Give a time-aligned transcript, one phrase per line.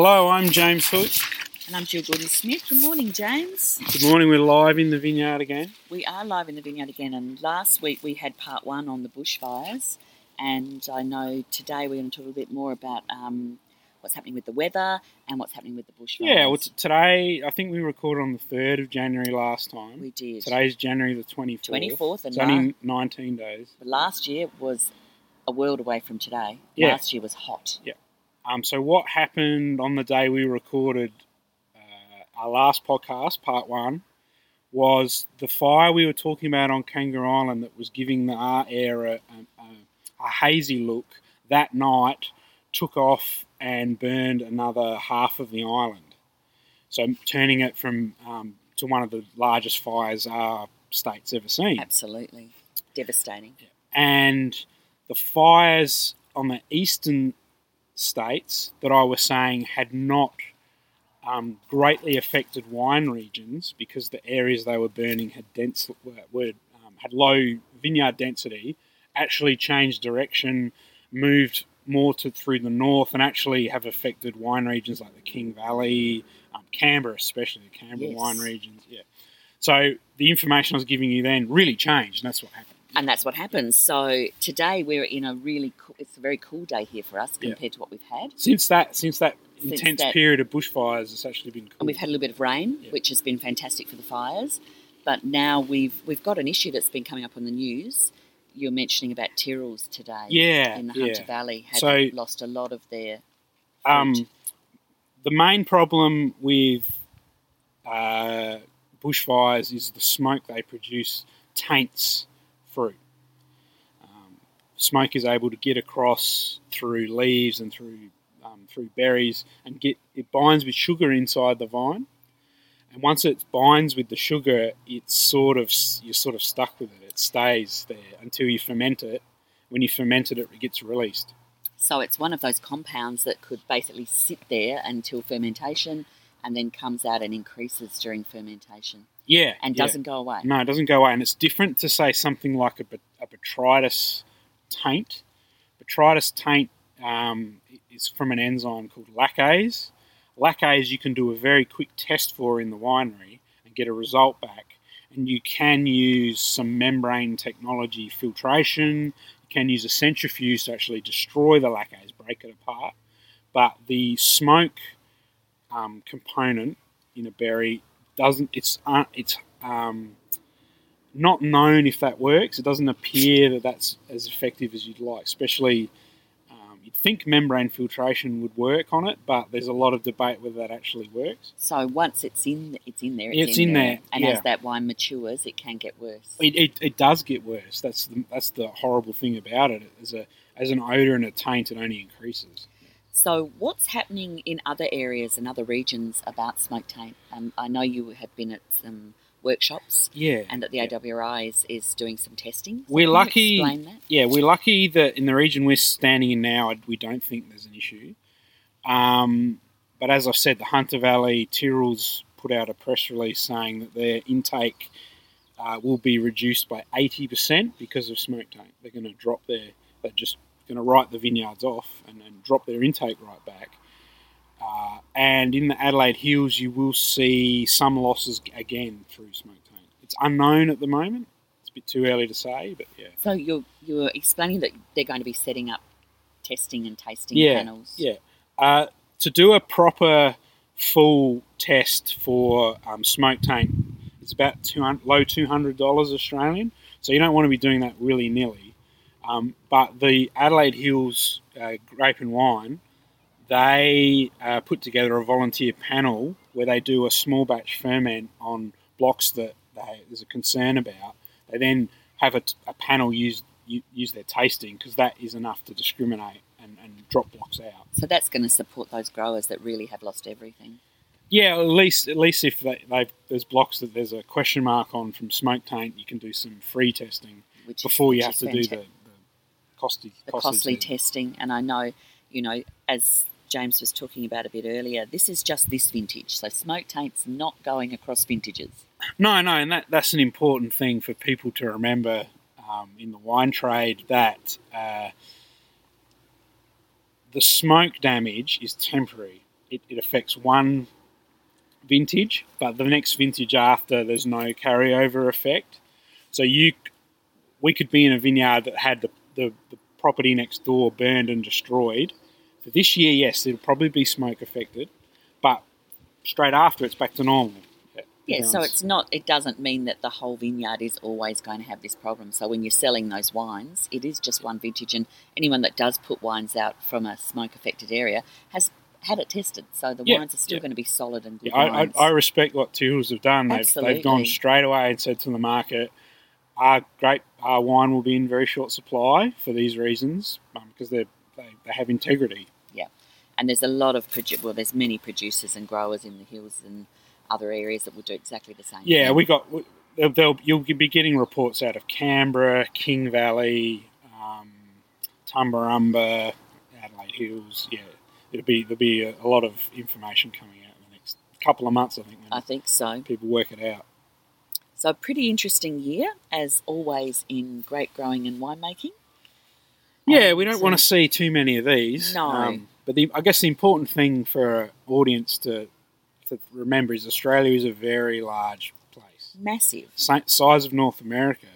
[0.00, 1.10] Hello, I'm James Hook.
[1.66, 2.62] And I'm Gill Gordon Smith.
[2.68, 3.80] Good morning, James.
[3.92, 4.28] Good morning.
[4.28, 5.72] We're live in the vineyard again.
[5.90, 9.02] We are live in the vineyard again, and last week we had part one on
[9.02, 9.98] the bushfires,
[10.38, 13.58] and I know today we're going to talk a little bit more about um,
[14.00, 16.28] what's happening with the weather and what's happening with the bushfires.
[16.28, 20.00] Yeah, well, t- today I think we recorded on the 3rd of January last time.
[20.00, 20.44] we did.
[20.44, 21.70] Today's January the 24th.
[21.70, 23.74] 24th, and It's only 19 days.
[23.80, 24.92] But last year was
[25.48, 26.60] a world away from today.
[26.76, 26.92] Yeah.
[26.92, 27.80] Last year was hot.
[28.48, 31.12] Um, so, what happened on the day we recorded
[31.76, 34.02] uh, our last podcast, part one,
[34.72, 38.66] was the fire we were talking about on Kangaroo Island that was giving the our
[38.70, 39.64] air a, a,
[40.24, 41.06] a hazy look
[41.50, 42.26] that night
[42.72, 46.14] took off and burned another half of the island.
[46.88, 51.78] So, turning it from um, to one of the largest fires our state's ever seen.
[51.78, 52.48] Absolutely.
[52.94, 53.54] Devastating.
[53.92, 54.64] and
[55.08, 57.34] the fires on the eastern
[57.98, 60.34] states that I was saying had not
[61.26, 66.52] um, greatly affected wine regions because the areas they were burning had dense were, were
[66.76, 68.76] um, had low vineyard density.
[69.16, 70.70] Actually, changed direction,
[71.10, 75.52] moved more to through the north, and actually have affected wine regions like the King
[75.52, 78.16] Valley, um, Canberra, especially the Canberra Yes.
[78.16, 78.82] wine regions.
[78.88, 79.00] Yeah.
[79.58, 82.77] So the information I was giving you then really changed, and that's what happened.
[82.98, 83.76] And that's what happens.
[83.76, 87.38] So today we're in a really cool, it's a very cool day here for us
[87.40, 87.50] Yeah.
[87.50, 88.32] compared to what we've had.
[88.34, 91.76] Since that, since that Since intense that- period of bushfires, it's actually been cool.
[91.78, 92.90] and we've had a little bit of rain, Yeah.
[92.90, 94.60] which has been fantastic for the fires.
[95.04, 98.10] But now we've we've got an issue that's been coming up on the news.
[98.56, 100.26] You're mentioning about Tyrrells today.
[100.28, 101.04] Yeah, in the yeah.
[101.04, 103.20] Hunter Valley had So- lost a lot of their.
[103.84, 104.26] um,
[105.22, 106.98] the main problem with
[107.86, 108.58] uh,
[109.00, 112.26] bushfires is the smoke they produce taints
[112.72, 112.96] fruit.
[114.02, 114.36] Um,
[114.76, 118.10] smoke is able to get across through leaves and through
[118.44, 122.06] um, through berries and get it binds with sugar inside the vine.
[122.92, 125.70] And once it binds with the sugar, it's sort of
[126.02, 127.04] you're sort of stuck with it.
[127.06, 129.22] It stays there until you ferment it.
[129.68, 131.34] When you ferment it, it gets released.
[131.76, 136.06] so it's one of those compounds that could basically sit there until fermentation,
[136.42, 139.84] and then comes out and increases during fermentation Yeah, and yeah.
[139.84, 140.40] doesn't go away.
[140.42, 142.86] No, it doesn't go away, and it's different to say something like a,
[143.20, 144.22] a botrytis
[144.70, 145.22] taint.
[145.80, 146.70] Botrytis taint
[147.04, 149.92] um, is from an enzyme called laccase.
[150.38, 153.92] Laccase you can do a very quick test for in the winery and get a
[153.92, 154.64] result back.
[155.14, 159.04] And you can use some membrane technology filtration.
[159.06, 162.94] You can use a centrifuge to actually destroy the laccase, break it apart.
[163.52, 164.78] But the smoke
[165.70, 166.78] um, component
[167.14, 167.82] in a berry
[168.18, 168.50] doesn't.
[168.52, 170.16] It's uh, it's um,
[171.14, 172.58] not known if that works.
[172.58, 175.24] It doesn't appear that that's as effective as you'd like.
[175.24, 175.88] Especially,
[176.50, 180.42] um, you'd think membrane filtration would work on it, but there's a lot of debate
[180.42, 181.52] whether that actually works.
[181.56, 183.30] So once it's in, it's in there.
[183.30, 184.30] It's, It's in there, and yeah.
[184.30, 186.36] as that wine matures, it can get worse.
[186.40, 187.80] It, it, it does get worse.
[187.80, 189.82] That's the, that's the horrible thing about it.
[190.02, 190.26] As a
[190.56, 192.66] as an odor and a taint, it only increases.
[193.20, 197.16] So, what's happening in other areas and other regions about smoke taint?
[197.32, 200.86] Um, I know you have been at some workshops Yeah, and that the yeah.
[200.86, 202.84] AWRI is, is doing some testing.
[202.86, 204.00] So We're can you lucky- Explain that.
[204.06, 207.66] Yeah, we're lucky that in the region we're standing in now, we don't think there's
[207.66, 208.14] an issue.
[208.84, 209.60] Um,
[209.98, 213.94] but as I've said, the Hunter Valley Tyrrells put out a press release saying that
[213.94, 214.90] their intake
[215.58, 218.74] uh, will be reduced by 80% because of smoke taint.
[218.80, 219.70] They're going to drop their,
[220.02, 220.36] they're just
[220.68, 223.70] going to write the vineyards off and then drop their intake right back.
[224.60, 229.86] Uh, and in the Adelaide Hills, you will see some losses again through smoke taint.
[230.02, 231.26] It's unknown at the moment.
[231.62, 233.08] It's a bit too early to say, but yeah.
[233.20, 235.80] So, you're, you're explaining that they're going to be setting up
[236.42, 237.94] testing and tasting Yeah, panels.
[237.96, 238.14] Yeah.
[238.56, 238.86] Uh,
[239.20, 240.36] to do a proper
[240.76, 243.70] full test for um, smoke taint,
[244.22, 246.72] it's about 200, low $200 Australian.
[247.00, 248.67] So you don't want to be doing that willy nilly.
[249.28, 252.80] Um, but the Adelaide Hills uh, Grape and Wine,
[253.48, 258.72] they uh, put together a volunteer panel where they do a small batch ferment on
[258.98, 261.14] blocks that they, there's a concern about.
[261.50, 265.74] They then have a, a panel use use their tasting because that is enough to
[265.74, 267.86] discriminate and, and drop blocks out.
[267.92, 270.78] So, that's going to support those growers that really have lost everything.
[271.28, 274.94] Yeah, at least at least if they, they've, there's blocks that there's a question mark
[274.94, 278.50] on from smoke taint, you can do some free testing Which before you have to
[278.50, 278.86] do the, the
[279.78, 281.32] costly, the costly, costly testing.
[281.32, 281.36] testing.
[281.40, 281.92] And I know,
[282.30, 286.36] you know, as James was talking about a bit earlier, this is just this vintage.
[286.38, 288.70] So smoke taint's not going across vintages.
[289.18, 292.26] No, no, and that, that's an important thing for people to remember
[292.68, 295.10] um, in the wine trade that uh,
[297.32, 299.42] the smoke damage is temporary.
[299.70, 300.86] it, it affects one
[301.88, 305.80] vintage, but the next vintage after there's no carryover effect.
[306.30, 306.72] So you,
[307.60, 311.30] we could be in a vineyard that had the, the, the property next door burned
[311.30, 312.12] and destroyed.
[312.62, 314.90] For this year, yes, it'll probably be smoke affected,
[315.40, 315.62] but
[316.24, 317.62] straight after it's back to normal.
[318.26, 319.08] Yeah, so it's not.
[319.10, 322.30] It doesn't mean that the whole vineyard is always going to have this problem.
[322.32, 325.96] So when you're selling those wines, it is just one vintage, and anyone that does
[325.96, 328.70] put wines out from a smoke-affected area has
[329.04, 329.64] had it tested.
[329.72, 330.60] So the Yeah, wines are still yeah.
[330.60, 331.90] going to be solid and good Yeah, I, I.
[331.98, 333.48] I respect what Tyrrells have done.
[333.48, 335.90] They've, they've gone straight away and said to the market,
[336.58, 340.90] our great our wine will be in very short supply for these reasons um, because
[340.90, 341.04] they're,
[341.36, 342.48] they they have integrity.
[342.74, 342.86] Yeah,
[343.38, 346.60] and there's a lot of produ- well, there's many producers and growers in the hills
[346.66, 346.86] and
[347.30, 348.80] other areas that will do exactly the same.
[348.84, 349.16] Yeah, thing.
[349.16, 349.50] we got.
[349.52, 349.64] we-
[349.96, 353.90] They'll, they'll, you'll be getting reports out of Canberra, King Valley,
[354.22, 354.48] um,
[355.26, 356.32] Tumbarumba,
[356.80, 357.68] Adelaide Hills.
[357.72, 357.80] Yeah,
[358.32, 361.66] it'll be there'll be a, a lot of information coming out in the next couple
[361.66, 361.98] of months.
[361.98, 363.00] I think I think so.
[363.02, 363.86] people work it out.
[364.78, 368.92] So a pretty interesting year, as always in grape growing and winemaking.
[370.06, 372.14] Yeah, And, we don't um, want to see too many of these.
[372.16, 372.60] Um, No.
[372.86, 375.66] but the, I guess the important thing for audience to,
[376.28, 379.88] to remember is Australia is a very large place, massive.
[379.96, 381.48] Sa- size of North America.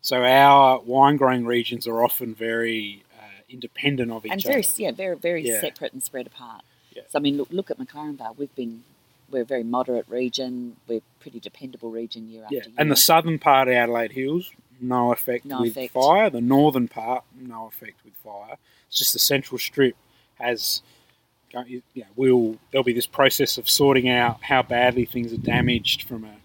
[0.00, 4.34] So our wine growing regions are often very uh, independent of each other.
[4.34, 4.72] and very other.
[4.82, 5.60] yeah very very Yeah.
[5.60, 6.62] separate and spread apart.
[6.94, 7.02] Yeah.
[7.10, 8.34] So I mean, look look at McLaren Vale.
[8.38, 8.84] We've been
[9.30, 10.76] we're a very moderate region.
[10.86, 12.76] We're a pretty dependable region year Yeah, after year.
[12.78, 15.92] and the southern part of Adelaide Hills, no effect No with effect.
[15.92, 16.30] fire.
[16.30, 18.56] The northern part, no effect with fire.
[18.88, 19.96] It's just the central strip
[20.38, 20.82] has.
[21.66, 26.02] You know, we'll there'll be this process of sorting out how badly things are damaged
[26.02, 26.36] from a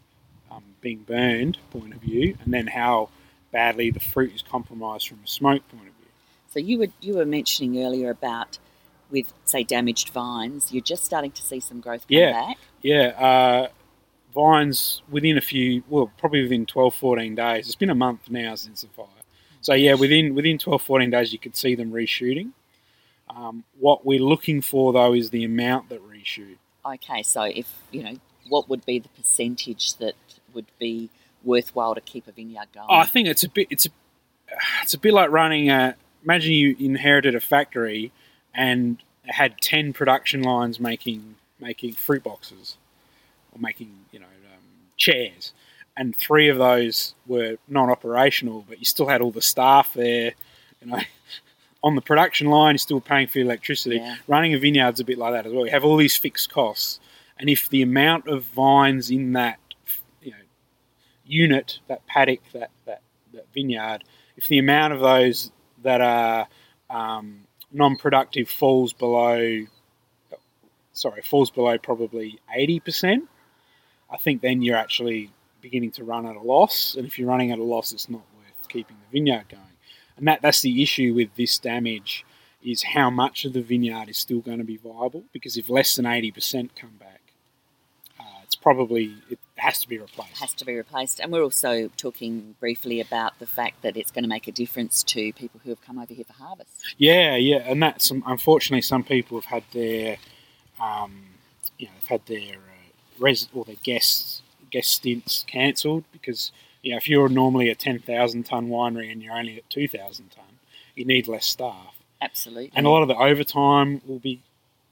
[0.54, 3.10] um, being burned point of view, and then how
[3.52, 6.08] badly the fruit is compromised from a smoke point of view.
[6.50, 8.60] so you were you were mentioning earlier about
[9.12, 10.72] with say damaged vines.
[10.72, 12.32] You're just starting to see some growth come Yeah.
[12.32, 12.58] back.
[12.84, 13.68] Yeah, uh,
[14.34, 17.66] vines within a few, well, probably within 12, 14 days.
[17.66, 19.08] It's been a month now since the fire.
[19.62, 22.52] So, yeah, within within 12, 14 days, you could see them reshooting.
[23.30, 26.58] Um, what we're looking for, though, is the amount that reshoot.
[26.86, 28.16] Okay, so if you know,
[28.50, 30.16] what would be the percentage that
[30.54, 31.10] would be
[31.44, 32.88] worthwhile to keep a vineyard going?
[32.90, 33.90] Oh, I think it's a bit, it's a,
[34.82, 38.12] it's a bit like running a, imagine you inherited a factory
[38.54, 42.78] and had 10 production lines making, making fruit boxes
[43.52, 44.64] or making, you know, um,
[44.98, 45.54] chairs.
[45.96, 50.34] And three of those were non-operational, but you still had all the staff there,
[50.82, 51.00] you know,
[51.84, 52.74] on the production line.
[52.74, 53.98] You're still paying for electricity.
[53.98, 54.16] Yeah.
[54.28, 55.66] Running a vineyard's a bit like that as well.
[55.66, 57.00] You have all these fixed costs,
[57.38, 59.60] and if the amount of vines in that,
[60.22, 60.38] you know,
[61.26, 63.02] unit, that paddock, that that,
[63.34, 64.04] that vineyard,
[64.36, 65.52] if the amount of those
[65.84, 66.48] that are
[66.90, 69.66] um, non-productive falls below,
[70.94, 73.28] sorry, falls below probably eighty percent,
[74.10, 75.32] I think then you're actually
[75.62, 76.96] beginning to run at a loss.
[76.96, 79.64] And if you're running at a loss, it's not worth keeping the vineyard going.
[80.18, 82.26] And that that's the issue with this damage
[82.64, 85.24] is how much of the vineyard is still going to be viable.
[85.34, 87.22] Because if less than eighty percent come back,
[88.20, 90.40] uh, it's probably it has to be replaced.
[90.40, 91.20] has to be replaced.
[91.20, 95.04] And we're also talking briefly about the fact that it's going to make a difference
[95.04, 96.72] to people who have come over here for harvest.
[96.98, 100.18] Yeah, yeah, and that's unfortunately some people have had their,
[100.84, 101.12] um,
[101.80, 106.90] you know, they've had their uh, res or their guests guest stints cancelled because you
[106.92, 110.30] know if you're normally a ten thousand ton winery and you're only at two thousand
[110.32, 110.46] ton,
[110.96, 112.72] you need less staff, Absolutely.
[112.76, 114.42] and a lot of the overtime will be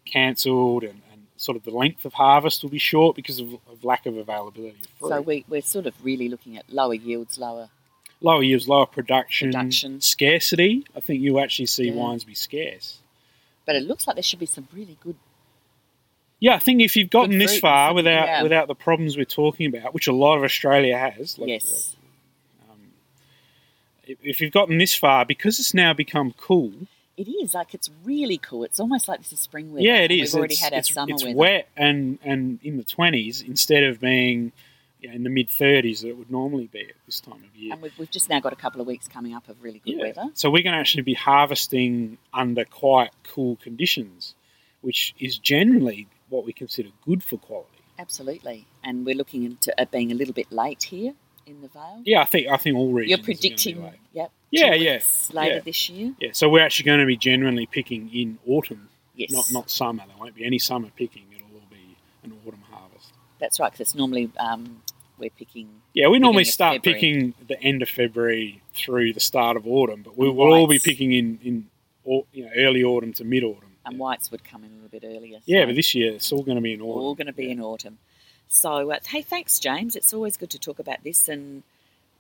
[0.06, 3.84] cancelled, and, and sort of the length of harvest will be short because of, of
[3.84, 5.10] lack of availability of fruit.
[5.10, 7.70] so we, we're sort of really looking at lower yields, lower.
[8.22, 10.00] lower yields, lower production, Production.
[10.02, 10.86] scarcity.
[10.96, 11.96] I think you'll actually see Yeah.
[11.96, 13.00] wines be scarce.
[13.66, 15.16] But it looks like there should be some really good.
[16.42, 18.44] Yeah, I think if you've gotten this far without yeah.
[18.44, 21.96] without the problems we're talking about, which a lot of Australia has, like, yes.
[22.70, 22.80] um,
[24.04, 26.74] if, you've gotten this far, because it's now become cool.
[27.16, 28.64] It is like it's really cool.
[28.64, 29.86] It's almost like this is spring weather.
[29.86, 30.34] yeah, it is.
[30.34, 31.38] We've already it's had our it's, summer it's weather.
[31.38, 34.52] wet and and in the twenties instead of being
[35.04, 37.74] know, in the mid thirties that it would normally be at this time of year.
[37.74, 39.98] And we've, we've just now got a couple of weeks coming up of really good
[39.98, 40.06] Yeah.
[40.06, 40.30] weather.
[40.34, 44.34] So we're going to actually be harvesting under quite cool conditions,
[44.82, 47.68] which is generally what we consider good for quality.
[48.00, 48.66] Absolutely.
[48.84, 51.14] And we're looking into it being a little bit late here
[51.46, 52.02] in the Vale.
[52.04, 53.10] Yeah, I think I think all regions.
[53.10, 54.32] You're are gonna be predicting, yep.
[54.50, 55.00] Yeah, two yeah,
[55.34, 55.60] later yeah.
[55.60, 56.14] this year.
[56.20, 60.04] Yeah, so we're actually going to be genuinely picking in autumn, Yes, not not summer.
[60.08, 61.24] There won't be any summer picking.
[61.34, 63.14] It'll all be an autumn harvest.
[63.40, 63.72] that's right.
[63.72, 64.82] Because it's normally um,
[65.18, 65.70] we're picking.
[65.94, 67.00] Yeah, we normally start February.
[67.00, 70.80] picking the end of February through the start of autumn, but we will all be
[70.80, 71.68] picking in in
[72.06, 73.71] you know, early autumn to mid autumn.
[73.86, 75.40] And whites would come in a little bit earlier.
[75.46, 77.02] Yeah, but this year it's all going to be in autumn.
[77.02, 77.98] all going to be in autumn.
[78.48, 79.96] So, uh, hey, thanks, James.
[79.96, 81.64] It's always good to talk about this, and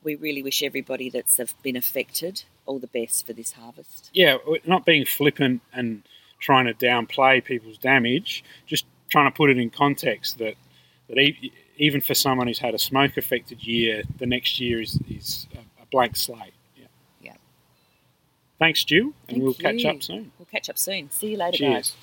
[0.03, 4.09] we really wish everybody that's have been affected all the best for this harvest.
[4.13, 6.03] yeah, not being flippant and
[6.39, 10.55] trying to downplay people's damage, just trying to put it in context that
[11.09, 11.33] that
[11.77, 15.47] even for someone who's had a smoke affected year, the next year is, is
[15.81, 16.53] a blank slate.
[18.61, 20.31] Thanks, Stu, and Thank we'll catch up soon.
[20.37, 21.09] We'll catch up soon.
[21.09, 21.57] See you later, guys.
[21.57, 21.95] Cheers.